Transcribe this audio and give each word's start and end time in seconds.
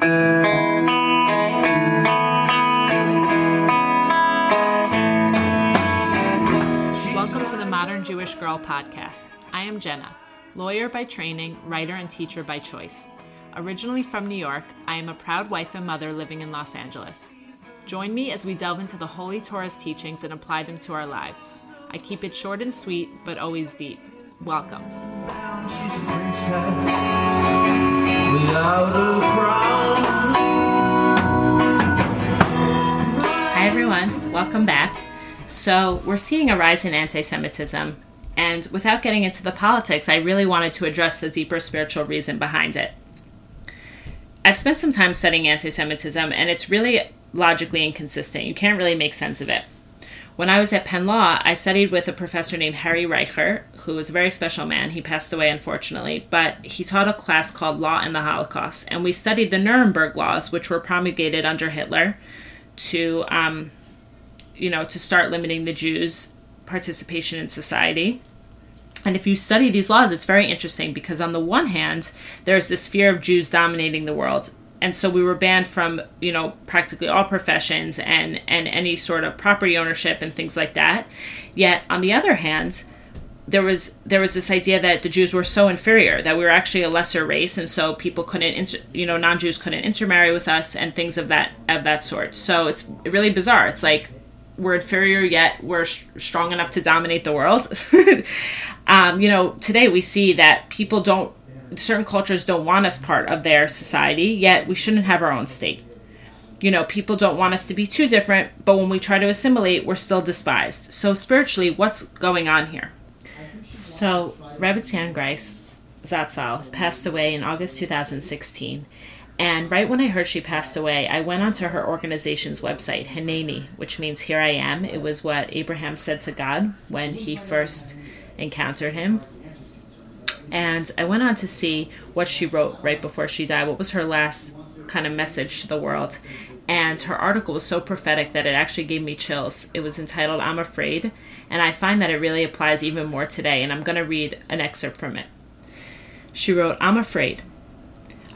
Welcome 0.00 0.14
to 7.50 7.56
the 7.58 7.66
Modern 7.68 8.02
Jewish 8.02 8.34
Girl 8.36 8.58
podcast. 8.58 9.24
I 9.52 9.64
am 9.64 9.78
Jenna, 9.78 10.16
lawyer 10.56 10.88
by 10.88 11.04
training, 11.04 11.58
writer, 11.66 11.92
and 11.92 12.10
teacher 12.10 12.42
by 12.42 12.60
choice. 12.60 13.08
Originally 13.56 14.02
from 14.02 14.26
New 14.26 14.36
York, 14.36 14.64
I 14.86 14.94
am 14.96 15.10
a 15.10 15.14
proud 15.14 15.50
wife 15.50 15.74
and 15.74 15.86
mother 15.86 16.14
living 16.14 16.40
in 16.40 16.50
Los 16.50 16.74
Angeles. 16.74 17.30
Join 17.84 18.14
me 18.14 18.32
as 18.32 18.46
we 18.46 18.54
delve 18.54 18.80
into 18.80 18.96
the 18.96 19.06
Holy 19.06 19.42
Torah's 19.42 19.76
teachings 19.76 20.24
and 20.24 20.32
apply 20.32 20.62
them 20.62 20.78
to 20.78 20.94
our 20.94 21.04
lives. 21.04 21.56
I 21.90 21.98
keep 21.98 22.24
it 22.24 22.34
short 22.34 22.62
and 22.62 22.72
sweet, 22.72 23.10
but 23.26 23.36
always 23.36 23.74
deep. 23.74 24.00
Welcome. 24.46 24.80
Hi, 28.32 28.36
everyone. 33.66 34.30
Welcome 34.30 34.64
back. 34.64 34.96
So, 35.48 36.00
we're 36.06 36.16
seeing 36.16 36.48
a 36.48 36.56
rise 36.56 36.84
in 36.84 36.94
anti 36.94 37.22
Semitism, 37.22 38.00
and 38.36 38.68
without 38.70 39.02
getting 39.02 39.24
into 39.24 39.42
the 39.42 39.50
politics, 39.50 40.08
I 40.08 40.18
really 40.18 40.46
wanted 40.46 40.74
to 40.74 40.84
address 40.84 41.18
the 41.18 41.28
deeper 41.28 41.58
spiritual 41.58 42.04
reason 42.04 42.38
behind 42.38 42.76
it. 42.76 42.92
I've 44.44 44.56
spent 44.56 44.78
some 44.78 44.92
time 44.92 45.12
studying 45.12 45.48
anti 45.48 45.70
Semitism, 45.70 46.32
and 46.32 46.48
it's 46.48 46.70
really 46.70 47.00
logically 47.32 47.84
inconsistent. 47.84 48.44
You 48.44 48.54
can't 48.54 48.78
really 48.78 48.94
make 48.94 49.14
sense 49.14 49.40
of 49.40 49.48
it. 49.48 49.64
When 50.40 50.48
I 50.48 50.58
was 50.58 50.72
at 50.72 50.86
Penn 50.86 51.04
Law, 51.04 51.38
I 51.44 51.52
studied 51.52 51.90
with 51.90 52.08
a 52.08 52.14
professor 52.14 52.56
named 52.56 52.76
Harry 52.76 53.04
Reicher, 53.04 53.64
who 53.80 53.96
was 53.96 54.08
a 54.08 54.12
very 54.12 54.30
special 54.30 54.64
man. 54.64 54.92
He 54.92 55.02
passed 55.02 55.34
away, 55.34 55.50
unfortunately, 55.50 56.26
but 56.30 56.64
he 56.64 56.82
taught 56.82 57.08
a 57.08 57.12
class 57.12 57.50
called 57.50 57.78
Law 57.78 58.00
and 58.02 58.14
the 58.14 58.22
Holocaust. 58.22 58.86
And 58.88 59.04
we 59.04 59.12
studied 59.12 59.50
the 59.50 59.58
Nuremberg 59.58 60.16
laws, 60.16 60.50
which 60.50 60.70
were 60.70 60.80
promulgated 60.80 61.44
under 61.44 61.68
Hitler 61.68 62.16
to 62.76 63.26
um, 63.28 63.70
you 64.56 64.70
know, 64.70 64.82
to 64.84 64.98
start 64.98 65.30
limiting 65.30 65.66
the 65.66 65.74
Jews' 65.74 66.28
participation 66.64 67.38
in 67.38 67.48
society. 67.48 68.22
And 69.04 69.16
if 69.16 69.26
you 69.26 69.36
study 69.36 69.68
these 69.68 69.90
laws, 69.90 70.10
it's 70.10 70.24
very 70.24 70.46
interesting 70.46 70.94
because, 70.94 71.20
on 71.20 71.34
the 71.34 71.38
one 71.38 71.66
hand, 71.66 72.12
there's 72.46 72.68
this 72.68 72.88
fear 72.88 73.14
of 73.14 73.20
Jews 73.20 73.50
dominating 73.50 74.06
the 74.06 74.14
world. 74.14 74.52
And 74.82 74.96
so 74.96 75.10
we 75.10 75.22
were 75.22 75.34
banned 75.34 75.66
from, 75.66 76.00
you 76.20 76.32
know, 76.32 76.54
practically 76.66 77.08
all 77.08 77.24
professions 77.24 77.98
and, 77.98 78.40
and 78.48 78.66
any 78.68 78.96
sort 78.96 79.24
of 79.24 79.36
property 79.36 79.76
ownership 79.76 80.22
and 80.22 80.32
things 80.32 80.56
like 80.56 80.74
that. 80.74 81.06
Yet, 81.54 81.82
on 81.90 82.00
the 82.00 82.12
other 82.12 82.36
hand, 82.36 82.84
there 83.46 83.62
was 83.62 83.96
there 84.06 84.20
was 84.20 84.34
this 84.34 84.50
idea 84.50 84.80
that 84.80 85.02
the 85.02 85.08
Jews 85.08 85.34
were 85.34 85.42
so 85.42 85.68
inferior 85.68 86.22
that 86.22 86.36
we 86.36 86.44
were 86.44 86.50
actually 86.50 86.82
a 86.82 86.88
lesser 86.88 87.26
race, 87.26 87.58
and 87.58 87.68
so 87.68 87.94
people 87.94 88.22
couldn't, 88.22 88.54
inter, 88.54 88.78
you 88.94 89.04
know, 89.04 89.16
non-Jews 89.16 89.58
couldn't 89.58 89.82
intermarry 89.82 90.30
with 90.30 90.46
us 90.46 90.76
and 90.76 90.94
things 90.94 91.18
of 91.18 91.28
that 91.28 91.52
of 91.68 91.82
that 91.84 92.04
sort. 92.04 92.36
So 92.36 92.68
it's 92.68 92.88
really 93.04 93.30
bizarre. 93.30 93.66
It's 93.66 93.82
like 93.82 94.10
we're 94.60 94.74
inferior 94.74 95.20
yet 95.20 95.62
we're 95.64 95.86
sh- 95.86 96.04
strong 96.18 96.52
enough 96.52 96.70
to 96.70 96.82
dominate 96.82 97.24
the 97.24 97.32
world 97.32 97.66
um, 98.86 99.20
you 99.20 99.28
know 99.28 99.52
today 99.52 99.88
we 99.88 100.02
see 100.02 100.34
that 100.34 100.68
people 100.68 101.00
don't 101.00 101.32
certain 101.76 102.04
cultures 102.04 102.44
don't 102.44 102.64
want 102.64 102.86
us 102.86 102.98
part 102.98 103.28
of 103.28 103.42
their 103.42 103.68
society 103.68 104.28
yet 104.28 104.66
we 104.66 104.74
shouldn't 104.74 105.04
have 105.04 105.22
our 105.22 105.32
own 105.32 105.46
state 105.46 105.82
you 106.60 106.70
know 106.70 106.84
people 106.84 107.16
don't 107.16 107.36
want 107.36 107.54
us 107.54 107.66
to 107.66 107.74
be 107.74 107.86
too 107.86 108.08
different 108.08 108.50
but 108.64 108.76
when 108.76 108.88
we 108.88 108.98
try 108.98 109.18
to 109.18 109.28
assimilate 109.28 109.84
we're 109.84 109.96
still 109.96 110.22
despised 110.22 110.92
so 110.92 111.14
spiritually 111.14 111.70
what's 111.70 112.02
going 112.02 112.48
on 112.48 112.68
here 112.68 112.92
so 113.86 114.34
Rebbetzin 114.58 115.14
Jungreis 115.14 115.56
Zatzal 116.02 116.70
passed 116.72 117.04
away 117.04 117.34
in 117.34 117.44
August 117.44 117.76
2016 117.78 118.86
and 119.40 119.70
right 119.70 119.88
when 119.88 120.02
I 120.02 120.08
heard 120.08 120.26
she 120.26 120.42
passed 120.42 120.76
away, 120.76 121.08
I 121.08 121.22
went 121.22 121.42
onto 121.42 121.68
her 121.68 121.88
organization's 121.88 122.60
website, 122.60 123.06
Hineni, 123.06 123.68
which 123.78 123.98
means 123.98 124.20
here 124.20 124.38
I 124.38 124.50
am. 124.50 124.84
It 124.84 125.00
was 125.00 125.24
what 125.24 125.48
Abraham 125.56 125.96
said 125.96 126.20
to 126.22 126.30
God 126.30 126.74
when 126.90 127.14
he 127.14 127.36
first 127.36 127.96
encountered 128.36 128.92
him. 128.92 129.22
And 130.50 130.90
I 130.98 131.04
went 131.04 131.22
on 131.22 131.34
to 131.36 131.48
see 131.48 131.90
what 132.12 132.28
she 132.28 132.46
wrote 132.46 132.78
right 132.82 133.00
before 133.00 133.28
she 133.28 133.46
died. 133.46 133.68
What 133.68 133.78
was 133.78 133.90
her 133.90 134.04
last 134.04 134.54
kind 134.88 135.06
of 135.06 135.12
message 135.12 135.60
to 135.60 135.66
the 135.66 135.78
world? 135.78 136.18
And 136.66 137.00
her 137.02 137.16
article 137.16 137.54
was 137.54 137.64
so 137.64 137.80
prophetic 137.80 138.32
that 138.32 138.46
it 138.46 138.54
actually 138.54 138.84
gave 138.84 139.02
me 139.02 139.16
chills. 139.16 139.66
It 139.74 139.80
was 139.80 139.98
entitled 139.98 140.40
I'm 140.40 140.58
Afraid, 140.58 141.10
and 141.48 141.62
I 141.62 141.72
find 141.72 142.00
that 142.00 142.10
it 142.10 142.18
really 142.18 142.44
applies 142.44 142.84
even 142.84 143.08
more 143.08 143.26
today. 143.26 143.62
And 143.62 143.72
I'm 143.72 143.82
going 143.82 143.96
to 143.96 144.04
read 144.04 144.38
an 144.48 144.60
excerpt 144.60 144.96
from 144.98 145.16
it. 145.16 145.26
She 146.32 146.52
wrote, 146.52 146.76
I'm 146.80 146.96
afraid. 146.96 147.42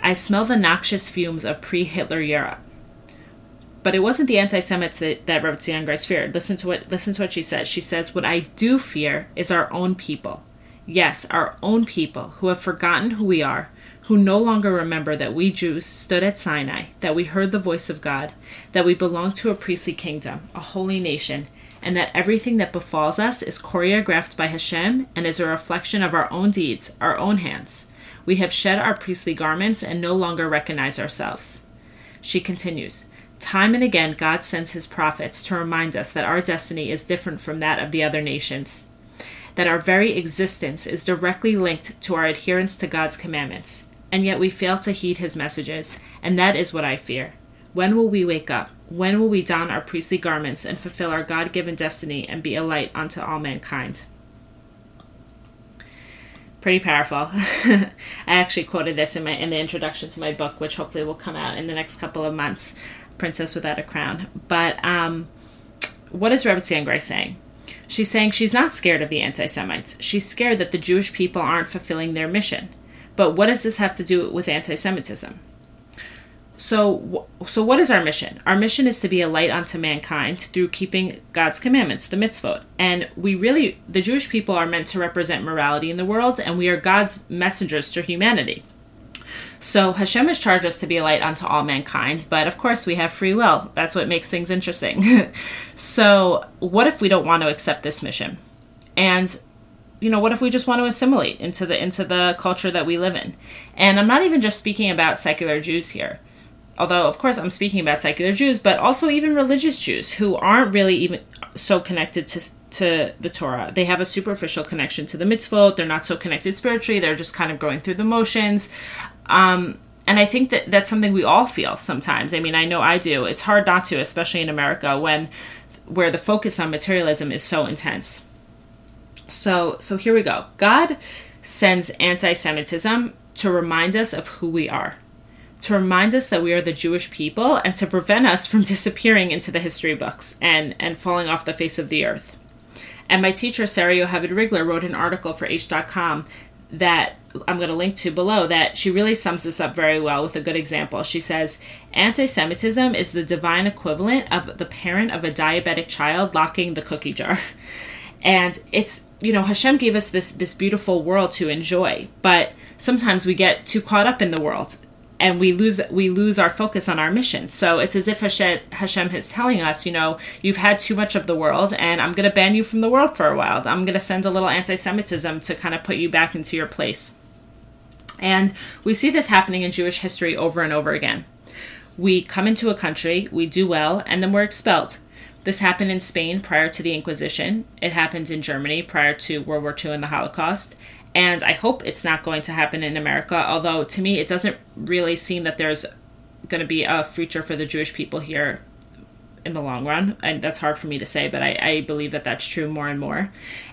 I 0.03 0.13
smell 0.13 0.45
the 0.45 0.57
noxious 0.57 1.09
fumes 1.09 1.45
of 1.45 1.61
pre 1.61 1.85
Hitler 1.85 2.21
Europe. 2.21 2.59
But 3.85 3.95
it 3.95 4.01
wasn't 4.01 4.29
the 4.29 4.39
anti 4.39 4.61
Semites 4.61 4.99
that, 4.99 5.27
that 5.27 5.43
Rebbetzin 5.43 6.07
feared. 6.07 6.35
Listen 6.35 6.57
to 6.59 6.67
what 6.67 6.91
listen 6.91 7.15
to 7.15 7.23
what 7.23 7.33
she 7.33 7.43
says. 7.43 7.69
She 7.69 7.81
says, 7.81 8.15
What 8.15 8.25
I 8.25 8.41
do 8.41 8.79
fear 8.79 9.29
is 9.37 9.51
our 9.51 9.73
own 9.73 9.95
people. 9.95 10.43
Yes, 10.87 11.25
our 11.31 11.57
own 11.63 11.87
people 11.87 12.35
who 12.39 12.49
have 12.49 12.61
forgotten 12.61 13.13
who 13.13 13.25
we 13.25 13.43
are, 13.43 13.71
who 14.03 14.19
no 14.19 14.39
longer 14.39 14.71
remember 14.71 15.17
that 15.17 15.33
we 15.33 15.51
Jews 15.51 15.87
stood 15.87 16.23
at 16.23 16.39
Sinai, 16.39 16.87
that 17.01 17.15
we 17.15 17.25
heard 17.25 17.53
the 17.53 17.59
voice 17.59 17.89
of 17.89 18.03
God, 18.03 18.35
that 18.73 18.85
we 18.85 18.95
belong 18.95 19.33
to 19.33 19.51
a 19.51 19.55
priestly 19.55 19.95
kingdom, 19.95 20.43
a 20.55 20.61
holy 20.61 21.01
nation, 21.01 21.47
and 21.81 21.97
that 21.97 22.11
everything 22.13 22.59
that 22.59 22.73
befalls 22.73 23.19
us 23.19 23.41
is 23.41 23.59
choreographed 23.59 24.37
by 24.37 24.49
Hashem 24.49 25.07
and 25.17 25.27
is 25.27 25.41
a 25.41 25.47
reflection 25.47 26.03
of 26.03 26.13
our 26.13 26.31
own 26.31 26.51
deeds, 26.51 26.93
our 27.01 27.17
own 27.17 27.39
hands. 27.39 27.87
We 28.27 28.37
have 28.37 28.53
shed 28.53 28.79
our 28.79 28.95
priestly 28.95 29.33
garments 29.33 29.83
and 29.83 30.03
no 30.03 30.15
longer 30.15 30.51
recognize 30.51 30.99
ourselves. 30.99 31.65
She 32.21 32.41
continues 32.41 33.07
Time 33.41 33.75
and 33.75 33.85
again, 33.85 34.15
God 34.17 34.45
sends 34.45 34.73
his 34.73 34.87
prophets 34.87 35.43
to 35.45 35.57
remind 35.57 35.97
us 35.97 36.13
that 36.13 36.25
our 36.25 36.41
destiny 36.41 36.91
is 36.91 37.05
different 37.05 37.41
from 37.41 37.61
that 37.61 37.79
of 37.79 37.91
the 37.91 38.03
other 38.03 38.23
nations, 38.23 38.87
that 39.55 39.67
our 39.67 39.79
very 39.79 40.13
existence 40.13 40.87
is 40.87 41.05
directly 41.05 41.57
linked 41.57 42.01
to 42.03 42.15
our 42.15 42.27
adherence 42.27 42.77
to 42.77 42.87
God's 42.87 43.17
commandments, 43.17 43.85
and 44.11 44.25
yet 44.25 44.39
we 44.39 44.51
fail 44.51 44.79
to 44.81 44.93
heed 44.93 45.19
his 45.19 45.37
messages, 45.37 45.99
and 46.23 46.39
that 46.39 46.57
is 46.57 46.73
what 46.73 46.85
I 46.85 46.97
fear. 46.97 47.35
When 47.73 47.97
will 47.97 48.09
we 48.09 48.25
wake 48.25 48.51
up? 48.51 48.71
When 48.89 49.19
will 49.19 49.29
we 49.29 49.43
don 49.43 49.71
our 49.71 49.81
priestly 49.81 50.19
garments 50.19 50.65
and 50.65 50.79
fulfill 50.79 51.11
our 51.11 51.23
God 51.23 51.53
given 51.53 51.75
destiny 51.75 52.29
and 52.29 52.43
be 52.43 52.55
a 52.55 52.63
light 52.63 52.91
unto 52.95 53.21
all 53.21 53.41
mankind? 53.41 54.05
pretty 56.65 56.81
powerful. 56.81 57.29
I 57.31 57.91
actually 58.27 58.65
quoted 58.65 58.97
this 58.97 59.17
in 59.17 59.23
my 59.23 59.33
in 59.33 59.51
the 59.51 59.61
introduction 59.61 60.09
to 60.09 60.19
my 60.19 60.33
book, 60.33 60.61
which 60.61 60.77
hopefully 60.77 61.05
will 61.05 61.15
come 61.15 61.37
out 61.37 61.59
in 61.59 61.67
the 61.67 61.75
next 61.75 61.97
couple 61.97 62.25
of 62.25 62.33
months, 62.33 62.75
"Princess 63.19 63.55
Without 63.55 63.79
a 63.79 63.83
Crown." 63.83 64.29
But 64.49 64.83
um, 64.83 65.29
what 66.11 66.33
is 66.33 66.45
Rebbetzin 66.45 66.87
Jungreis 66.87 67.03
saying? 67.03 67.37
She's 67.87 68.11
saying 68.11 68.33
she's 68.33 68.53
not 68.53 68.73
scared 68.73 69.03
of 69.03 69.11
the 69.11 69.21
anti-Semites. 69.21 69.97
She's 70.01 70.29
scared 70.29 70.59
that 70.59 70.71
the 70.71 70.79
Jewish 70.79 71.13
people 71.13 71.43
aren't 71.43 71.69
fulfilling 71.69 72.15
their 72.15 72.29
mission. 72.29 72.69
But 73.17 73.33
what 73.33 73.47
does 73.47 73.63
this 73.63 73.79
have 73.79 73.95
to 73.97 74.05
do 74.05 74.31
with 74.31 74.49
anti-Semitism? 74.49 75.39
So, 76.57 77.27
so 77.47 77.65
what 77.65 77.81
is 77.81 77.91
our 77.91 78.03
mission? 78.03 78.41
Our 78.47 78.57
mission 78.57 78.87
is 78.87 79.01
to 79.01 79.09
be 79.09 79.21
a 79.21 79.29
light 79.29 79.51
unto 79.51 79.77
mankind 79.77 80.41
through 80.41 80.69
keeping 80.69 81.21
God's 81.33 81.61
commandments, 81.61 82.07
the 82.07 82.17
mitzvot. 82.17 82.63
And 82.79 83.09
we 83.17 83.35
really, 83.35 83.81
the 83.89 84.01
Jewish 84.01 84.29
people 84.29 84.55
are 84.55 84.67
meant 84.67 84.87
to 84.89 84.99
represent 84.99 85.45
morality 85.45 85.91
in 85.91 85.97
the 85.97 86.05
world, 86.05 86.41
and 86.41 86.57
we 86.57 86.69
are 86.69 86.77
God's 86.77 87.29
messengers 87.29 87.91
to 87.93 88.03
humanity. 88.03 88.63
So 89.65 89.93
Hashem 89.93 90.29
has 90.29 90.39
charged 90.39 90.67
us 90.67 90.77
to 90.79 90.87
be 90.87 90.99
a 90.99 91.03
light 91.03 91.23
unto 91.23 91.47
all 91.47 91.65
mankind, 91.65 92.27
but 92.29 92.47
of 92.47 92.59
course 92.59 92.85
we 92.85 92.97
have 92.97 93.11
free 93.11 93.33
will. 93.33 93.71
That's 93.75 93.95
what 93.95 94.09
makes 94.09 94.29
things 94.29 94.51
interesting. 94.51 95.33
so, 95.75 96.45
what 96.59 96.87
if 96.87 97.01
we 97.01 97.09
don't 97.09 97.25
want 97.25 97.43
to 97.43 97.49
accept 97.49 97.83
this 97.83 98.03
mission? 98.03 98.37
And 98.95 99.41
you 100.01 100.11
know, 100.11 100.21
what 100.21 100.33
if 100.33 100.43
we 100.43 100.51
just 100.51 100.67
want 100.67 100.81
to 100.81 100.85
assimilate 100.85 101.41
into 101.41 101.65
the 101.65 101.83
into 101.83 102.05
the 102.05 102.37
culture 102.39 102.71
that 102.71 102.85
we 102.85 102.99
live 102.99 103.17
in? 103.17 103.37
And 103.75 103.99
I'm 103.99 104.07
not 104.07 104.23
even 104.23 104.43
just 104.43 104.59
speaking 104.59 104.91
about 104.91 105.19
secular 105.19 105.63
Jews 105.63 105.89
here 105.89 106.21
although 106.79 107.07
of 107.07 107.19
course 107.19 107.39
I'm 107.39 107.51
speaking 107.51 107.81
about 107.81 108.01
secular 108.01 108.33
Jews, 108.33 108.59
but 108.59 108.79
also 108.79 109.09
even 109.09 109.35
religious 109.35 109.81
Jews 109.81 110.15
who 110.15 110.35
aren't 110.37 110.75
really 110.75 110.97
even 110.97 111.21
so 111.55 111.81
connected 111.81 112.27
to 112.29 112.51
to 112.71 113.15
the 113.21 113.31
Torah. 113.31 113.71
They 113.73 113.85
have 113.85 114.01
a 114.01 114.07
superficial 114.07 114.65
connection 114.65 115.07
to 115.07 115.17
the 115.17 115.25
mitzvot. 115.25 115.77
They're 115.77 115.87
not 115.87 116.05
so 116.05 116.17
connected 116.17 116.57
spiritually. 116.57 116.99
They're 116.99 117.15
just 117.15 117.33
kind 117.33 117.53
of 117.53 117.61
going 117.61 117.81
through 117.81 117.95
the 117.95 118.05
motions. 118.05 118.69
Um, 119.27 119.79
and 120.07 120.19
I 120.19 120.27
think 120.27 120.51
that 120.51 120.71
that's 120.71 120.91
something 120.91 121.13
we 121.13 121.25
all 121.25 121.47
feel 121.47 121.77
sometimes. 121.77 122.35
I 122.35 122.41
mean, 122.41 122.55
I 122.55 122.65
know 122.65 122.81
I 122.81 122.99
do. 122.99 123.25
It's 123.25 123.43
hard 123.43 123.67
not 123.67 123.87
to, 123.87 123.97
especially 123.97 124.41
in 124.41 124.49
America 124.49 124.99
when 124.99 125.29
where 125.87 126.11
the 126.11 126.19
focus 126.19 126.59
on 126.59 126.71
materialism 126.71 127.31
is 127.31 127.43
so 127.43 127.67
intense. 127.67 128.25
So, 129.29 129.77
so 129.81 129.97
here 129.97 130.15
we 130.15 130.23
go. 130.23 130.47
God 130.57 130.97
sends 131.43 131.91
anti-Semitism 132.01 133.13
to 133.35 133.51
remind 133.51 133.95
us 133.95 134.15
of 134.15 134.29
who 134.29 134.49
we 134.49 134.69
are 134.69 134.97
to 135.65 135.73
remind 135.73 136.15
us 136.15 136.29
that 136.29 136.43
we 136.43 136.53
are 136.53 136.61
the 136.61 136.75
Jewish 136.75 137.11
people 137.11 137.57
and 137.57 137.75
to 137.77 137.87
prevent 137.87 138.27
us 138.27 138.47
from 138.47 138.63
disappearing 138.65 139.31
into 139.31 139.51
the 139.51 139.61
history 139.61 139.95
books 139.95 140.37
and, 140.41 140.75
and 140.79 140.99
falling 140.99 141.29
off 141.29 141.47
the 141.47 141.55
face 141.55 141.79
of 141.79 141.89
the 141.89 142.05
earth. 142.05 142.37
And 143.09 143.23
my 143.23 143.33
teacher, 143.33 143.67
Sarah 143.67 143.95
Yoheved 143.95 144.31
Rigler, 144.31 144.67
wrote 144.67 144.85
an 144.85 144.95
article 144.95 145.33
for 145.33 145.47
Aish.com 145.47 146.27
that 146.71 147.17
I'm 147.49 147.57
going 147.57 147.69
to 147.69 147.75
link 147.75 147.97
to 147.97 148.11
below 148.11 148.47
that 148.47 148.79
she 148.79 148.91
really 148.91 149.15
sums 149.15 149.43
this 149.43 149.61
up 149.61 149.75
very 149.75 150.01
well 150.01 150.23
with 150.23 150.37
a 150.37 150.41
good 150.41 150.57
example. 150.57 151.03
She 151.03 151.21
says, 151.21 151.59
Anti 151.93 152.27
Semitism 152.27 152.95
is 152.95 153.13
the 153.13 153.25
divine 153.25 153.67
equivalent 153.67 154.33
of 154.33 154.59
the 154.59 154.67
parent 154.67 155.11
of 155.11 155.25
a 155.25 155.31
diabetic 155.31 155.89
child 155.89 156.35
locking 156.35 156.75
the 156.75 156.83
cookie 156.83 157.13
jar. 157.13 157.39
And 158.27 158.59
it's, 158.73 159.03
you 159.21 159.35
know, 159.35 159.43
Hashem 159.43 159.77
gave 159.77 159.95
us 159.95 160.09
this, 160.09 160.31
this 160.31 160.55
beautiful 160.55 161.03
world 161.03 161.31
to 161.33 161.51
enjoy, 161.51 162.09
but 162.23 162.55
sometimes 162.79 163.27
we 163.27 163.35
get 163.35 163.67
too 163.67 163.83
caught 163.83 164.07
up 164.07 164.23
in 164.23 164.31
the 164.31 164.41
world 164.41 164.79
and 165.21 165.39
we 165.39 165.53
lose 165.53 165.81
we 165.91 166.11
lose 166.11 166.39
our 166.39 166.51
focus 166.51 166.89
on 166.89 166.99
our 166.99 167.11
mission. 167.11 167.49
So 167.49 167.79
it's 167.79 167.95
as 167.95 168.09
if 168.09 168.21
Hashem, 168.21 168.61
Hashem 168.73 169.15
is 169.15 169.29
telling 169.29 169.61
us, 169.61 169.87
you 169.87 169.93
know, 169.93 170.19
you've 170.43 170.57
had 170.57 170.81
too 170.81 170.95
much 170.95 171.15
of 171.15 171.27
the 171.27 171.35
world, 171.35 171.73
and 171.75 172.01
I'm 172.01 172.13
going 172.13 172.29
to 172.29 172.35
ban 172.35 172.55
you 172.55 172.65
from 172.65 172.81
the 172.81 172.91
world 172.91 173.17
for 173.17 173.29
a 173.29 173.37
while. 173.37 173.59
I'm 173.67 173.85
going 173.85 173.95
to 173.95 174.01
send 174.01 174.25
a 174.25 174.31
little 174.31 174.49
anti-Semitism 174.49 175.41
to 175.41 175.55
kind 175.55 175.75
of 175.75 175.85
put 175.85 175.97
you 175.97 176.09
back 176.09 176.35
into 176.35 176.57
your 176.57 176.67
place. 176.67 177.15
And 178.25 178.55
we 178.85 178.95
see 178.95 179.11
this 179.11 179.27
happening 179.27 179.61
in 179.63 179.71
Jewish 179.71 179.99
history 179.99 180.35
over 180.35 180.63
and 180.63 180.73
over 180.73 180.93
again. 180.93 181.27
We 181.99 182.23
come 182.23 182.47
into 182.47 182.71
a 182.71 182.75
country, 182.75 183.29
we 183.31 183.45
do 183.45 183.69
well, 183.69 184.03
and 184.07 184.23
then 184.23 184.33
we're 184.33 184.43
expelled. 184.43 184.97
This 185.45 185.59
happened 185.59 185.91
in 185.91 186.01
Spain 186.01 186.41
prior 186.41 186.71
to 186.71 186.83
the 186.83 186.95
Inquisition. 186.95 187.67
It 187.83 187.93
happened 187.93 188.31
in 188.31 188.41
Germany 188.41 188.83
prior 188.83 189.13
to 189.13 189.43
World 189.43 189.63
War 189.63 189.77
II 189.85 189.93
and 189.93 190.03
the 190.03 190.09
Holocaust. 190.09 190.75
And 191.15 191.43
I 191.45 191.53
hope 191.53 191.85
it's 191.85 192.03
not 192.03 192.25
going 192.25 192.41
to 192.43 192.53
happen 192.53 192.83
in 192.83 192.97
America, 192.97 193.37
although 193.37 193.85
to 193.85 194.01
me, 194.01 194.19
it 194.19 194.27
doesn't 194.27 194.57
really 194.75 195.17
seem 195.17 195.45
that 195.45 195.59
there's 195.59 195.85
going 196.49 196.63
to 196.63 196.67
be 196.67 196.83
a 196.83 197.05
future 197.05 197.43
for 197.43 197.57
the 197.57 197.67
Jewish 197.67 197.93
people 197.93 198.21
here 198.21 198.63
in 199.45 199.53
the 199.53 199.61
long 199.61 199.85
run. 199.85 200.17
And 200.23 200.43
that's 200.43 200.59
hard 200.59 200.79
for 200.79 200.87
me 200.87 200.99
to 200.99 201.07
say, 201.07 201.29
but 201.29 201.43
I, 201.43 201.57
I 201.61 201.81
believe 201.83 202.11
that 202.13 202.25
that's 202.25 202.47
true 202.47 202.69
more 202.69 202.89
and 202.89 202.99
more. 202.99 203.33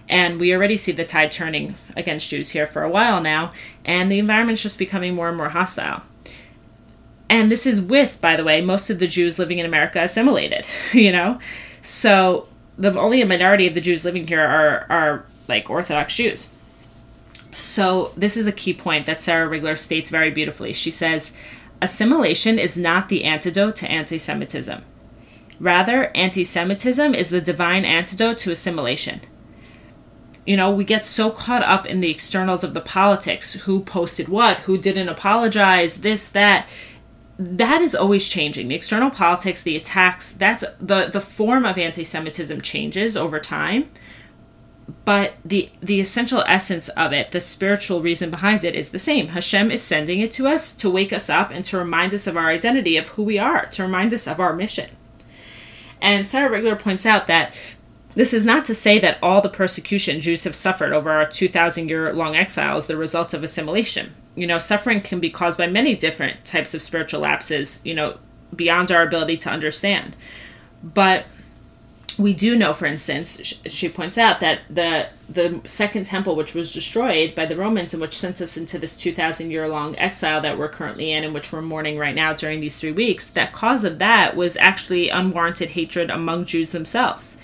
And 0.09 0.39
we 0.39 0.53
already 0.53 0.77
see 0.77 0.91
the 0.91 1.05
tide 1.05 1.31
turning 1.31 1.75
against 1.95 2.29
Jews 2.29 2.49
here 2.49 2.67
for 2.67 2.83
a 2.83 2.89
while 2.89 3.21
now, 3.21 3.53
and 3.85 4.11
the 4.11 4.19
environment's 4.19 4.61
just 4.61 4.77
becoming 4.77 5.15
more 5.15 5.29
and 5.29 5.37
more 5.37 5.49
hostile. 5.49 6.03
And 7.29 7.49
this 7.49 7.65
is 7.65 7.79
with, 7.79 8.19
by 8.19 8.35
the 8.35 8.43
way, 8.43 8.59
most 8.59 8.89
of 8.89 8.99
the 8.99 9.07
Jews 9.07 9.39
living 9.39 9.59
in 9.59 9.65
America 9.65 10.01
assimilated, 10.01 10.65
you 10.93 11.11
know? 11.11 11.39
So 11.81 12.47
the 12.77 12.97
only 12.99 13.21
a 13.21 13.25
minority 13.25 13.67
of 13.67 13.73
the 13.73 13.81
Jews 13.81 14.03
living 14.03 14.27
here 14.27 14.41
are, 14.41 14.85
are 14.89 15.25
like 15.47 15.69
Orthodox 15.69 16.15
Jews. 16.15 16.49
So 17.53 18.13
this 18.17 18.35
is 18.35 18.47
a 18.47 18.51
key 18.51 18.73
point 18.73 19.05
that 19.05 19.21
Sarah 19.21 19.49
Rigler 19.49 19.77
states 19.77 20.09
very 20.09 20.31
beautifully. 20.31 20.73
She 20.73 20.91
says, 20.91 21.31
assimilation 21.81 22.59
is 22.59 22.75
not 22.77 23.09
the 23.09 23.23
antidote 23.23 23.75
to 23.77 23.89
anti 23.89 24.17
Semitism. 24.17 24.83
Rather, 25.61 26.11
anti 26.15 26.43
Semitism 26.43 27.15
is 27.15 27.29
the 27.29 27.39
divine 27.39 27.85
antidote 27.85 28.39
to 28.39 28.51
assimilation 28.51 29.21
you 30.45 30.57
know, 30.57 30.71
we 30.71 30.83
get 30.83 31.05
so 31.05 31.29
caught 31.29 31.63
up 31.63 31.85
in 31.85 31.99
the 31.99 32.09
externals 32.09 32.63
of 32.63 32.73
the 32.73 32.81
politics 32.81 33.53
who 33.53 33.81
posted 33.81 34.27
what, 34.27 34.59
who 34.59 34.77
didn't 34.77 35.09
apologize, 35.09 35.97
this, 35.97 36.27
that. 36.29 36.67
That 37.37 37.81
is 37.81 37.95
always 37.95 38.27
changing. 38.27 38.67
The 38.67 38.75
external 38.75 39.09
politics, 39.09 39.63
the 39.63 39.75
attacks, 39.75 40.31
that's 40.31 40.63
the, 40.79 41.09
the 41.11 41.21
form 41.21 41.65
of 41.65 41.77
anti 41.77 42.03
Semitism 42.03 42.61
changes 42.61 43.17
over 43.17 43.39
time. 43.39 43.89
But 45.05 45.35
the 45.43 45.71
the 45.81 46.01
essential 46.01 46.43
essence 46.47 46.89
of 46.89 47.13
it, 47.13 47.31
the 47.31 47.41
spiritual 47.41 48.01
reason 48.01 48.29
behind 48.29 48.63
it 48.63 48.75
is 48.75 48.89
the 48.89 48.99
same. 48.99 49.29
Hashem 49.29 49.71
is 49.71 49.81
sending 49.81 50.19
it 50.19 50.31
to 50.33 50.47
us 50.47 50.71
to 50.73 50.89
wake 50.91 51.13
us 51.13 51.29
up 51.29 51.49
and 51.49 51.65
to 51.65 51.77
remind 51.77 52.13
us 52.13 52.27
of 52.27 52.37
our 52.37 52.49
identity, 52.49 52.97
of 52.97 53.09
who 53.09 53.23
we 53.23 53.39
are, 53.39 53.65
to 53.67 53.83
remind 53.83 54.13
us 54.13 54.27
of 54.27 54.39
our 54.39 54.53
mission. 54.53 54.89
And 56.01 56.27
Sarah 56.27 56.49
Rigler 56.49 56.79
points 56.79 57.05
out 57.05 57.27
that 57.27 57.53
this 58.15 58.33
is 58.33 58.43
not 58.43 58.65
to 58.65 58.75
say 58.75 58.99
that 58.99 59.19
all 59.21 59.41
the 59.41 59.49
persecution 59.49 60.19
Jews 60.19 60.43
have 60.43 60.55
suffered 60.55 60.91
over 60.91 61.11
our 61.11 61.29
2,000 61.29 61.87
year 61.87 62.11
long 62.13 62.35
exile 62.35 62.77
is 62.77 62.87
the 62.87 62.97
result 62.97 63.33
of 63.33 63.43
assimilation. 63.43 64.13
You 64.35 64.47
know, 64.47 64.59
suffering 64.59 65.01
can 65.01 65.19
be 65.19 65.29
caused 65.29 65.57
by 65.57 65.67
many 65.67 65.95
different 65.95 66.43
types 66.43 66.73
of 66.73 66.81
spiritual 66.81 67.21
lapses, 67.21 67.81
you 67.83 67.93
know, 67.93 68.17
beyond 68.55 68.91
our 68.91 69.03
ability 69.03 69.37
to 69.37 69.49
understand. 69.49 70.15
But 70.83 71.25
we 72.17 72.33
do 72.33 72.55
know, 72.55 72.73
for 72.73 72.85
instance, 72.85 73.41
she 73.65 73.89
points 73.89 74.17
out 74.17 74.39
that 74.39 74.61
the 74.69 75.09
the 75.29 75.61
Second 75.63 76.05
Temple, 76.05 76.35
which 76.35 76.53
was 76.53 76.73
destroyed 76.73 77.33
by 77.35 77.45
the 77.45 77.55
Romans 77.55 77.93
and 77.93 78.01
which 78.01 78.17
sent 78.17 78.41
us 78.41 78.57
into 78.57 78.77
this 78.77 78.97
two 78.97 79.13
thousand 79.13 79.51
year 79.51 79.67
long 79.67 79.97
exile 79.97 80.41
that 80.41 80.57
we're 80.57 80.69
currently 80.69 81.11
in, 81.11 81.23
and 81.23 81.33
which 81.33 81.51
we're 81.51 81.61
mourning 81.61 81.97
right 81.97 82.15
now 82.15 82.33
during 82.33 82.59
these 82.59 82.75
three 82.75 82.91
weeks, 82.91 83.27
that 83.27 83.53
cause 83.53 83.83
of 83.83 83.99
that 83.99 84.35
was 84.35 84.57
actually 84.57 85.09
unwarranted 85.09 85.69
hatred 85.69 86.09
among 86.09 86.45
Jews 86.45 86.71
themselves. 86.71 87.37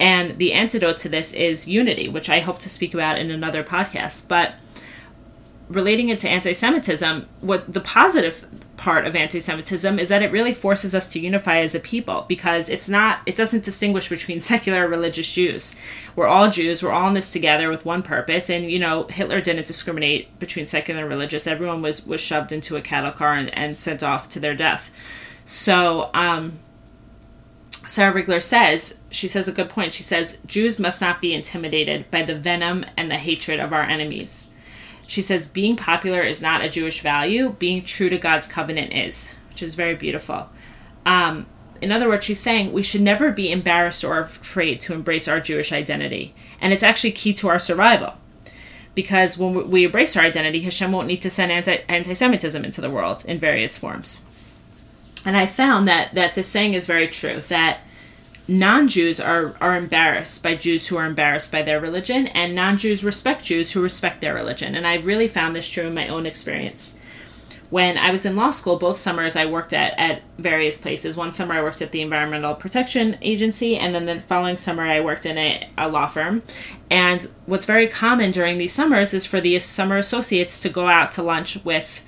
And 0.00 0.38
the 0.38 0.52
antidote 0.52 0.98
to 0.98 1.08
this 1.08 1.32
is 1.32 1.68
unity, 1.68 2.08
which 2.08 2.28
I 2.28 2.40
hope 2.40 2.58
to 2.60 2.68
speak 2.68 2.94
about 2.94 3.18
in 3.18 3.30
another 3.30 3.62
podcast. 3.62 4.26
But 4.26 4.54
relating 5.74 6.08
it 6.08 6.18
to 6.20 6.28
anti 6.28 6.52
Semitism, 6.52 7.26
what 7.40 7.72
the 7.72 7.80
positive 7.80 8.46
part 8.76 9.06
of 9.06 9.14
anti 9.14 9.38
Semitism 9.38 9.98
is 9.98 10.08
that 10.08 10.22
it 10.22 10.32
really 10.32 10.52
forces 10.52 10.94
us 10.94 11.08
to 11.12 11.20
unify 11.20 11.58
as 11.58 11.74
a 11.74 11.80
people 11.80 12.24
because 12.28 12.68
it's 12.68 12.88
not, 12.88 13.20
it 13.26 13.36
doesn't 13.36 13.64
distinguish 13.64 14.08
between 14.08 14.40
secular 14.40 14.86
or 14.86 14.88
religious 14.88 15.32
Jews. 15.32 15.74
We're 16.16 16.26
all 16.26 16.50
Jews, 16.50 16.82
we're 16.82 16.90
all 16.90 17.08
in 17.08 17.14
this 17.14 17.32
together 17.32 17.68
with 17.68 17.84
one 17.84 18.02
purpose. 18.02 18.50
And, 18.50 18.70
you 18.70 18.78
know, 18.78 19.04
Hitler 19.04 19.40
didn't 19.40 19.66
discriminate 19.66 20.38
between 20.38 20.66
secular 20.66 21.00
and 21.00 21.08
religious. 21.08 21.46
Everyone 21.46 21.82
was, 21.82 22.04
was 22.06 22.20
shoved 22.20 22.52
into 22.52 22.76
a 22.76 22.82
cattle 22.82 23.12
car 23.12 23.34
and, 23.34 23.56
and 23.56 23.78
sent 23.78 24.02
off 24.02 24.28
to 24.30 24.40
their 24.40 24.54
death. 24.54 24.90
So, 25.44 26.10
um, 26.14 26.58
Sarah 27.86 28.14
Rigler 28.14 28.42
says, 28.42 28.98
she 29.10 29.26
says 29.26 29.48
a 29.48 29.52
good 29.52 29.68
point. 29.68 29.92
She 29.92 30.04
says, 30.04 30.38
Jews 30.46 30.78
must 30.78 31.00
not 31.00 31.20
be 31.20 31.34
intimidated 31.34 32.10
by 32.10 32.22
the 32.22 32.34
venom 32.34 32.86
and 32.96 33.10
the 33.10 33.16
hatred 33.16 33.58
of 33.58 33.72
our 33.72 33.82
enemies. 33.82 34.46
She 35.12 35.20
says, 35.20 35.46
being 35.46 35.76
popular 35.76 36.22
is 36.22 36.40
not 36.40 36.62
a 36.62 36.70
Jewish 36.70 37.02
value, 37.02 37.50
being 37.58 37.84
true 37.84 38.08
to 38.08 38.16
God's 38.16 38.46
covenant 38.46 38.94
is, 38.94 39.34
which 39.50 39.62
is 39.62 39.74
very 39.74 39.94
beautiful. 39.94 40.48
Um, 41.04 41.44
in 41.82 41.92
other 41.92 42.08
words, 42.08 42.24
she's 42.24 42.40
saying 42.40 42.72
we 42.72 42.82
should 42.82 43.02
never 43.02 43.30
be 43.30 43.52
embarrassed 43.52 44.04
or 44.04 44.20
afraid 44.20 44.80
to 44.80 44.94
embrace 44.94 45.28
our 45.28 45.38
Jewish 45.38 45.70
identity. 45.70 46.34
And 46.62 46.72
it's 46.72 46.82
actually 46.82 47.12
key 47.12 47.34
to 47.34 47.48
our 47.48 47.58
survival. 47.58 48.14
Because 48.94 49.36
when 49.36 49.68
we 49.70 49.84
embrace 49.84 50.16
our 50.16 50.22
identity, 50.22 50.62
Hashem 50.62 50.92
won't 50.92 51.08
need 51.08 51.20
to 51.20 51.30
send 51.30 51.52
anti 51.52 52.14
Semitism 52.14 52.64
into 52.64 52.80
the 52.80 52.90
world 52.90 53.22
in 53.26 53.38
various 53.38 53.76
forms 53.76 54.22
and 55.24 55.36
I 55.36 55.46
found 55.46 55.86
that 55.88 56.14
that 56.14 56.34
this 56.34 56.48
saying 56.48 56.74
is 56.74 56.86
very 56.86 57.08
true 57.08 57.40
that 57.48 57.80
non-Jews 58.58 59.18
are 59.20 59.56
are 59.60 59.76
embarrassed 59.76 60.42
by 60.42 60.54
Jews 60.54 60.86
who 60.86 60.96
are 60.96 61.06
embarrassed 61.06 61.50
by 61.50 61.62
their 61.62 61.80
religion, 61.80 62.26
and 62.28 62.54
non-Jews 62.54 63.02
respect 63.02 63.44
Jews 63.44 63.72
who 63.72 63.82
respect 63.82 64.20
their 64.20 64.34
religion. 64.34 64.74
And 64.74 64.86
I've 64.86 65.06
really 65.06 65.28
found 65.28 65.56
this 65.56 65.68
true 65.68 65.86
in 65.86 65.94
my 65.94 66.08
own 66.08 66.26
experience. 66.26 66.94
When 67.70 67.96
I 67.96 68.10
was 68.10 68.26
in 68.26 68.36
law 68.36 68.50
school, 68.50 68.76
both 68.76 68.98
summers 68.98 69.34
I 69.34 69.46
worked 69.46 69.72
at 69.72 69.98
at 69.98 70.22
various 70.36 70.76
places. 70.76 71.16
One 71.16 71.32
summer 71.32 71.54
I 71.54 71.62
worked 71.62 71.80
at 71.80 71.90
the 71.90 72.02
Environmental 72.02 72.54
Protection 72.54 73.16
Agency, 73.22 73.76
and 73.76 73.94
then 73.94 74.04
the 74.04 74.20
following 74.20 74.58
summer 74.58 74.82
I 74.82 75.00
worked 75.00 75.24
in 75.24 75.38
a, 75.38 75.68
a 75.78 75.88
law 75.88 76.06
firm. 76.06 76.42
And 76.90 77.26
what's 77.46 77.64
very 77.64 77.88
common 77.88 78.30
during 78.30 78.58
these 78.58 78.74
summers 78.74 79.14
is 79.14 79.24
for 79.24 79.40
the 79.40 79.58
summer 79.58 79.96
associates 79.96 80.60
to 80.60 80.68
go 80.68 80.86
out 80.86 81.12
to 81.12 81.22
lunch 81.22 81.64
with 81.64 82.04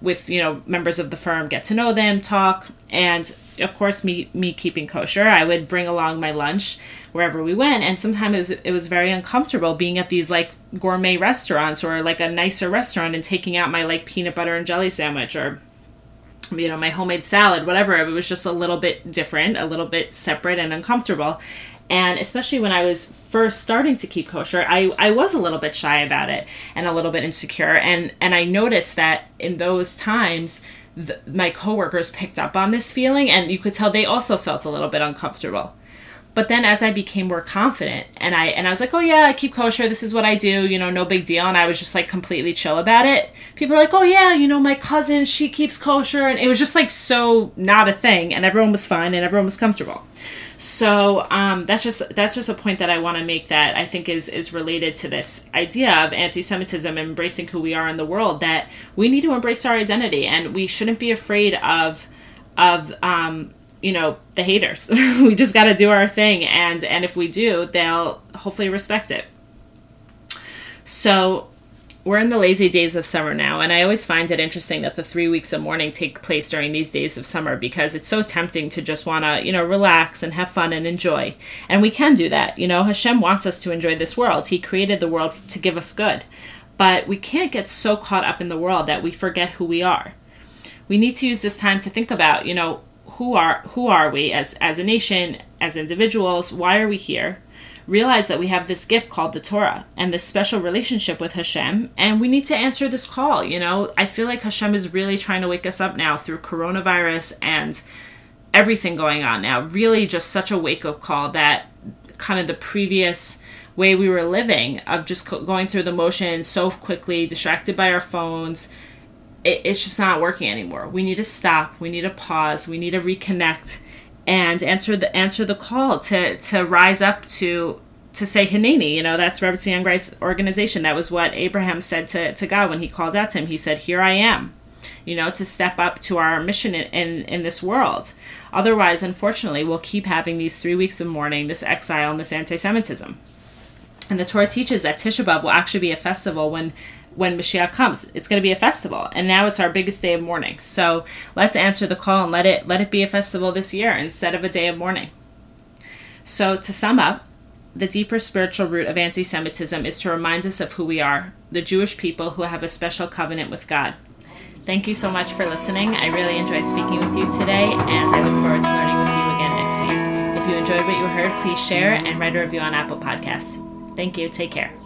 with 0.00 0.28
you 0.28 0.40
know 0.40 0.62
members 0.66 0.98
of 0.98 1.10
the 1.10 1.16
firm 1.16 1.48
get 1.48 1.64
to 1.64 1.74
know 1.74 1.92
them 1.92 2.20
talk 2.20 2.68
and 2.90 3.34
of 3.60 3.74
course 3.74 4.04
me 4.04 4.28
me 4.34 4.52
keeping 4.52 4.86
kosher 4.86 5.22
i 5.22 5.42
would 5.42 5.66
bring 5.66 5.86
along 5.86 6.20
my 6.20 6.30
lunch 6.30 6.78
wherever 7.12 7.42
we 7.42 7.54
went 7.54 7.82
and 7.82 7.98
sometimes 7.98 8.34
it 8.34 8.38
was, 8.38 8.64
it 8.66 8.72
was 8.72 8.86
very 8.88 9.10
uncomfortable 9.10 9.74
being 9.74 9.98
at 9.98 10.10
these 10.10 10.28
like 10.28 10.52
gourmet 10.78 11.16
restaurants 11.16 11.82
or 11.82 12.02
like 12.02 12.20
a 12.20 12.28
nicer 12.28 12.68
restaurant 12.68 13.14
and 13.14 13.24
taking 13.24 13.56
out 13.56 13.70
my 13.70 13.84
like 13.84 14.04
peanut 14.04 14.34
butter 14.34 14.54
and 14.54 14.66
jelly 14.66 14.90
sandwich 14.90 15.34
or 15.34 15.60
you 16.52 16.68
know 16.68 16.76
my 16.76 16.90
homemade 16.90 17.24
salad 17.24 17.66
whatever 17.66 17.96
it 17.96 18.06
was 18.08 18.28
just 18.28 18.46
a 18.46 18.52
little 18.52 18.76
bit 18.76 19.10
different 19.10 19.56
a 19.56 19.64
little 19.64 19.86
bit 19.86 20.14
separate 20.14 20.58
and 20.58 20.72
uncomfortable 20.72 21.40
and 21.88 22.18
especially 22.18 22.58
when 22.58 22.72
I 22.72 22.84
was 22.84 23.06
first 23.06 23.60
starting 23.60 23.96
to 23.98 24.06
keep 24.06 24.28
kosher, 24.28 24.64
I, 24.68 24.92
I 24.98 25.10
was 25.12 25.34
a 25.34 25.38
little 25.38 25.58
bit 25.58 25.76
shy 25.76 25.98
about 26.00 26.30
it 26.30 26.46
and 26.74 26.86
a 26.86 26.92
little 26.92 27.12
bit 27.12 27.24
insecure. 27.24 27.76
And, 27.76 28.14
and 28.20 28.34
I 28.34 28.44
noticed 28.44 28.96
that 28.96 29.30
in 29.38 29.58
those 29.58 29.96
times, 29.96 30.60
the, 30.96 31.20
my 31.26 31.50
coworkers 31.50 32.10
picked 32.10 32.38
up 32.38 32.56
on 32.56 32.70
this 32.70 32.90
feeling, 32.90 33.30
and 33.30 33.50
you 33.50 33.58
could 33.58 33.74
tell 33.74 33.90
they 33.90 34.06
also 34.06 34.36
felt 34.36 34.64
a 34.64 34.70
little 34.70 34.88
bit 34.88 35.02
uncomfortable. 35.02 35.74
But 36.36 36.48
then 36.48 36.66
as 36.66 36.82
I 36.82 36.92
became 36.92 37.28
more 37.28 37.40
confident 37.40 38.08
and 38.18 38.34
I 38.34 38.48
and 38.48 38.66
I 38.66 38.70
was 38.70 38.78
like, 38.78 38.92
"Oh 38.92 39.00
yeah, 39.00 39.22
I 39.22 39.32
keep 39.32 39.54
kosher. 39.54 39.88
This 39.88 40.02
is 40.02 40.12
what 40.12 40.26
I 40.26 40.34
do, 40.34 40.66
you 40.66 40.78
know, 40.78 40.90
no 40.90 41.06
big 41.06 41.24
deal." 41.24 41.46
And 41.46 41.56
I 41.56 41.66
was 41.66 41.78
just 41.78 41.94
like 41.94 42.08
completely 42.08 42.52
chill 42.52 42.76
about 42.78 43.06
it. 43.06 43.30
People 43.54 43.74
are 43.74 43.78
like, 43.78 43.94
"Oh 43.94 44.02
yeah, 44.02 44.34
you 44.34 44.46
know, 44.46 44.60
my 44.60 44.74
cousin, 44.74 45.24
she 45.24 45.48
keeps 45.48 45.78
kosher." 45.78 46.28
And 46.28 46.38
it 46.38 46.46
was 46.46 46.58
just 46.58 46.74
like 46.74 46.90
so 46.90 47.52
not 47.56 47.88
a 47.88 47.94
thing 47.94 48.34
and 48.34 48.44
everyone 48.44 48.70
was 48.70 48.84
fine 48.84 49.14
and 49.14 49.24
everyone 49.24 49.46
was 49.46 49.56
comfortable. 49.56 50.06
So 50.58 51.26
um, 51.30 51.64
that's 51.64 51.82
just 51.82 52.02
that's 52.14 52.34
just 52.34 52.50
a 52.50 52.54
point 52.54 52.80
that 52.80 52.90
I 52.90 52.98
want 52.98 53.16
to 53.16 53.24
make 53.24 53.48
that 53.48 53.74
I 53.74 53.86
think 53.86 54.10
is 54.10 54.28
is 54.28 54.52
related 54.52 54.94
to 54.96 55.08
this 55.08 55.46
idea 55.54 55.90
of 56.04 56.12
anti-Semitism, 56.12 56.98
embracing 56.98 57.48
who 57.48 57.62
we 57.62 57.72
are 57.72 57.88
in 57.88 57.96
the 57.96 58.04
world. 58.04 58.40
That 58.40 58.68
we 58.94 59.08
need 59.08 59.22
to 59.22 59.32
embrace 59.32 59.64
our 59.64 59.74
identity, 59.74 60.26
and 60.26 60.54
we 60.54 60.66
shouldn't 60.66 60.98
be 60.98 61.10
afraid 61.10 61.54
of 61.54 62.06
of 62.58 62.92
um, 63.02 63.54
you 63.86 63.92
know 63.92 64.16
the 64.34 64.42
haters 64.42 64.88
we 64.90 65.34
just 65.34 65.54
got 65.54 65.64
to 65.64 65.74
do 65.74 65.90
our 65.90 66.08
thing 66.08 66.44
and 66.44 66.82
and 66.84 67.04
if 67.04 67.16
we 67.16 67.28
do 67.28 67.66
they'll 67.66 68.20
hopefully 68.34 68.68
respect 68.68 69.10
it 69.10 69.24
so 70.84 71.48
we're 72.06 72.18
in 72.18 72.28
the 72.28 72.38
lazy 72.38 72.68
days 72.68 72.94
of 72.94 73.04
summer 73.04 73.34
now, 73.34 73.60
and 73.60 73.72
I 73.72 73.82
always 73.82 74.04
find 74.04 74.30
it 74.30 74.38
interesting 74.38 74.82
that 74.82 74.94
the 74.94 75.02
three 75.02 75.26
weeks 75.26 75.52
of 75.52 75.60
mourning 75.60 75.90
take 75.90 76.22
place 76.22 76.48
during 76.48 76.70
these 76.70 76.92
days 76.92 77.18
of 77.18 77.26
summer 77.26 77.56
because 77.56 77.96
it's 77.96 78.06
so 78.06 78.22
tempting 78.22 78.70
to 78.70 78.80
just 78.80 79.06
want 79.06 79.24
to, 79.24 79.44
you 79.44 79.50
know, 79.50 79.64
relax 79.64 80.22
and 80.22 80.32
have 80.34 80.48
fun 80.48 80.72
and 80.72 80.86
enjoy. 80.86 81.34
And 81.68 81.82
we 81.82 81.90
can 81.90 82.14
do 82.14 82.28
that. 82.28 82.60
You 82.60 82.68
know, 82.68 82.84
Hashem 82.84 83.20
wants 83.20 83.44
us 83.44 83.58
to 83.58 83.72
enjoy 83.72 83.96
this 83.96 84.16
world. 84.16 84.46
He 84.46 84.60
created 84.60 85.00
the 85.00 85.08
world 85.08 85.34
to 85.48 85.58
give 85.58 85.76
us 85.76 85.92
good. 85.92 86.24
But 86.78 87.08
we 87.08 87.16
can't 87.16 87.50
get 87.50 87.68
so 87.68 87.96
caught 87.96 88.22
up 88.22 88.40
in 88.40 88.50
the 88.50 88.56
world 88.56 88.86
that 88.86 89.02
we 89.02 89.10
forget 89.10 89.50
who 89.50 89.64
we 89.64 89.82
are. 89.82 90.14
We 90.86 90.98
need 90.98 91.16
to 91.16 91.26
use 91.26 91.42
this 91.42 91.58
time 91.58 91.80
to 91.80 91.90
think 91.90 92.12
about, 92.12 92.46
you 92.46 92.54
know, 92.54 92.82
who 93.12 93.34
are 93.34 93.62
who 93.68 93.88
are 93.88 94.10
we 94.10 94.32
as 94.32 94.54
as 94.60 94.78
a 94.78 94.84
nation, 94.84 95.38
as 95.60 95.76
individuals? 95.76 96.52
Why 96.52 96.80
are 96.80 96.88
we 96.88 96.96
here? 96.96 97.38
realize 97.86 98.26
that 98.26 98.38
we 98.38 98.48
have 98.48 98.66
this 98.66 98.84
gift 98.84 99.08
called 99.08 99.32
the 99.32 99.40
Torah 99.40 99.86
and 99.96 100.12
this 100.12 100.24
special 100.24 100.60
relationship 100.60 101.20
with 101.20 101.32
Hashem, 101.32 101.90
and 101.96 102.20
we 102.20 102.28
need 102.28 102.46
to 102.46 102.56
answer 102.56 102.88
this 102.88 103.06
call. 103.06 103.44
You 103.44 103.60
know, 103.60 103.92
I 103.96 104.06
feel 104.06 104.26
like 104.26 104.42
Hashem 104.42 104.74
is 104.74 104.92
really 104.92 105.16
trying 105.16 105.42
to 105.42 105.48
wake 105.48 105.66
us 105.66 105.80
up 105.80 105.96
now 105.96 106.16
through 106.16 106.38
coronavirus 106.38 107.34
and 107.40 107.80
everything 108.52 108.96
going 108.96 109.22
on 109.22 109.42
now. 109.42 109.62
Really, 109.62 110.06
just 110.06 110.28
such 110.28 110.50
a 110.50 110.58
wake 110.58 110.84
up 110.84 111.00
call 111.00 111.30
that 111.30 111.66
kind 112.18 112.40
of 112.40 112.46
the 112.46 112.54
previous 112.54 113.38
way 113.76 113.94
we 113.94 114.08
were 114.08 114.24
living 114.24 114.80
of 114.80 115.04
just 115.04 115.26
going 115.26 115.66
through 115.66 115.82
the 115.82 115.92
motions 115.92 116.46
so 116.46 116.70
quickly, 116.70 117.26
distracted 117.26 117.76
by 117.76 117.92
our 117.92 118.00
phones. 118.00 118.68
It's 119.46 119.84
just 119.84 119.98
not 119.98 120.20
working 120.20 120.50
anymore. 120.50 120.88
We 120.88 121.02
need 121.02 121.16
to 121.16 121.24
stop. 121.24 121.78
We 121.78 121.88
need 121.88 122.00
to 122.02 122.10
pause. 122.10 122.66
We 122.66 122.78
need 122.78 122.90
to 122.90 123.00
reconnect 123.00 123.78
and 124.26 124.60
answer 124.62 124.96
the 124.96 125.14
answer 125.16 125.44
the 125.44 125.54
call 125.54 126.00
to 126.00 126.36
to 126.36 126.64
rise 126.64 127.00
up 127.00 127.26
to 127.26 127.80
to 128.16 128.26
say 128.26 128.46
Hineni. 128.46 128.94
You 128.94 129.02
know, 129.02 129.16
that's 129.16 129.40
Rebbetzin 129.40 129.82
Jungreis 129.82 130.20
organization. 130.20 130.82
That 130.82 130.96
was 130.96 131.10
what 131.10 131.32
Abraham 131.34 131.80
said 131.80 132.08
to, 132.08 132.34
to 132.34 132.46
God 132.46 132.70
when 132.70 132.80
he 132.80 132.88
called 132.88 133.14
out 133.14 133.30
to 133.30 133.38
him. 133.38 133.46
He 133.46 133.56
said, 133.56 133.78
Here 133.78 134.00
I 134.00 134.12
am. 134.12 134.54
You 135.04 135.16
know, 135.16 135.30
to 135.30 135.44
step 135.44 135.78
up 135.78 136.00
to 136.02 136.16
our 136.18 136.42
mission 136.42 136.74
in, 136.74 136.86
in, 136.92 137.24
in 137.24 137.42
this 137.42 137.62
world. 137.62 138.12
Otherwise, 138.52 139.02
unfortunately, 139.02 139.64
we'll 139.64 139.78
keep 139.78 140.06
having 140.06 140.38
these 140.38 140.58
three 140.60 140.74
weeks 140.74 141.00
of 141.00 141.06
mourning, 141.06 141.46
this 141.46 141.62
exile, 141.62 142.10
and 142.10 142.20
this 142.20 142.32
anti 142.32 142.56
Semitism. 142.56 143.18
And 144.08 144.20
the 144.20 144.24
Torah 144.24 144.46
teaches 144.46 144.82
that 144.82 144.98
Tisha 144.98 145.24
B'Av 145.24 145.42
will 145.42 145.50
actually 145.50 145.80
be 145.80 145.90
a 145.90 145.96
festival 145.96 146.50
when 146.50 146.72
when 147.16 147.36
Mashiach 147.36 147.72
comes. 147.72 148.06
It's 148.14 148.28
going 148.28 148.40
to 148.40 148.46
be 148.46 148.52
a 148.52 148.56
festival, 148.56 149.08
and 149.12 149.26
now 149.26 149.46
it's 149.46 149.58
our 149.58 149.70
biggest 149.70 150.02
day 150.02 150.14
of 150.14 150.22
mourning. 150.22 150.58
So 150.60 151.04
let's 151.34 151.56
answer 151.56 151.86
the 151.86 151.96
call 151.96 152.22
and 152.22 152.32
let 152.32 152.46
it 152.46 152.68
let 152.68 152.80
it 152.80 152.90
be 152.90 153.02
a 153.02 153.08
festival 153.08 153.50
this 153.50 153.74
year 153.74 153.92
instead 153.92 154.34
of 154.34 154.44
a 154.44 154.48
day 154.48 154.68
of 154.68 154.78
mourning. 154.78 155.10
So 156.24 156.56
to 156.56 156.72
sum 156.72 156.98
up, 156.98 157.26
the 157.74 157.86
deeper 157.86 158.18
spiritual 158.18 158.68
root 158.68 158.86
of 158.86 158.96
anti-Semitism 158.96 159.84
is 159.84 160.00
to 160.00 160.10
remind 160.10 160.46
us 160.46 160.60
of 160.60 160.72
who 160.72 160.84
we 160.84 161.00
are, 161.00 161.34
the 161.52 161.62
Jewish 161.62 161.96
people 161.96 162.30
who 162.30 162.42
have 162.42 162.62
a 162.62 162.68
special 162.68 163.06
covenant 163.06 163.50
with 163.50 163.66
God. 163.66 163.94
Thank 164.64 164.88
you 164.88 164.94
so 164.94 165.10
much 165.10 165.34
for 165.34 165.46
listening. 165.46 165.94
I 165.94 166.08
really 166.08 166.38
enjoyed 166.38 166.68
speaking 166.68 166.98
with 166.98 167.16
you 167.16 167.26
today, 167.38 167.70
and 167.70 168.14
I 168.14 168.22
look 168.22 168.42
forward 168.42 168.62
to 168.62 168.68
learning 168.68 168.98
with 168.98 169.08
you 169.08 169.24
again 169.34 169.52
next 169.60 169.80
week. 169.80 170.42
If 170.42 170.50
you 170.50 170.56
enjoyed 170.56 170.86
what 170.86 170.98
you 170.98 171.06
heard, 171.06 171.38
please 171.42 171.60
share 171.60 171.92
and 171.92 172.18
write 172.18 172.34
a 172.34 172.40
review 172.40 172.60
on 172.60 172.74
Apple 172.74 172.98
Podcasts. 172.98 173.54
Thank 173.94 174.18
you. 174.18 174.28
Take 174.28 174.50
care. 174.50 174.85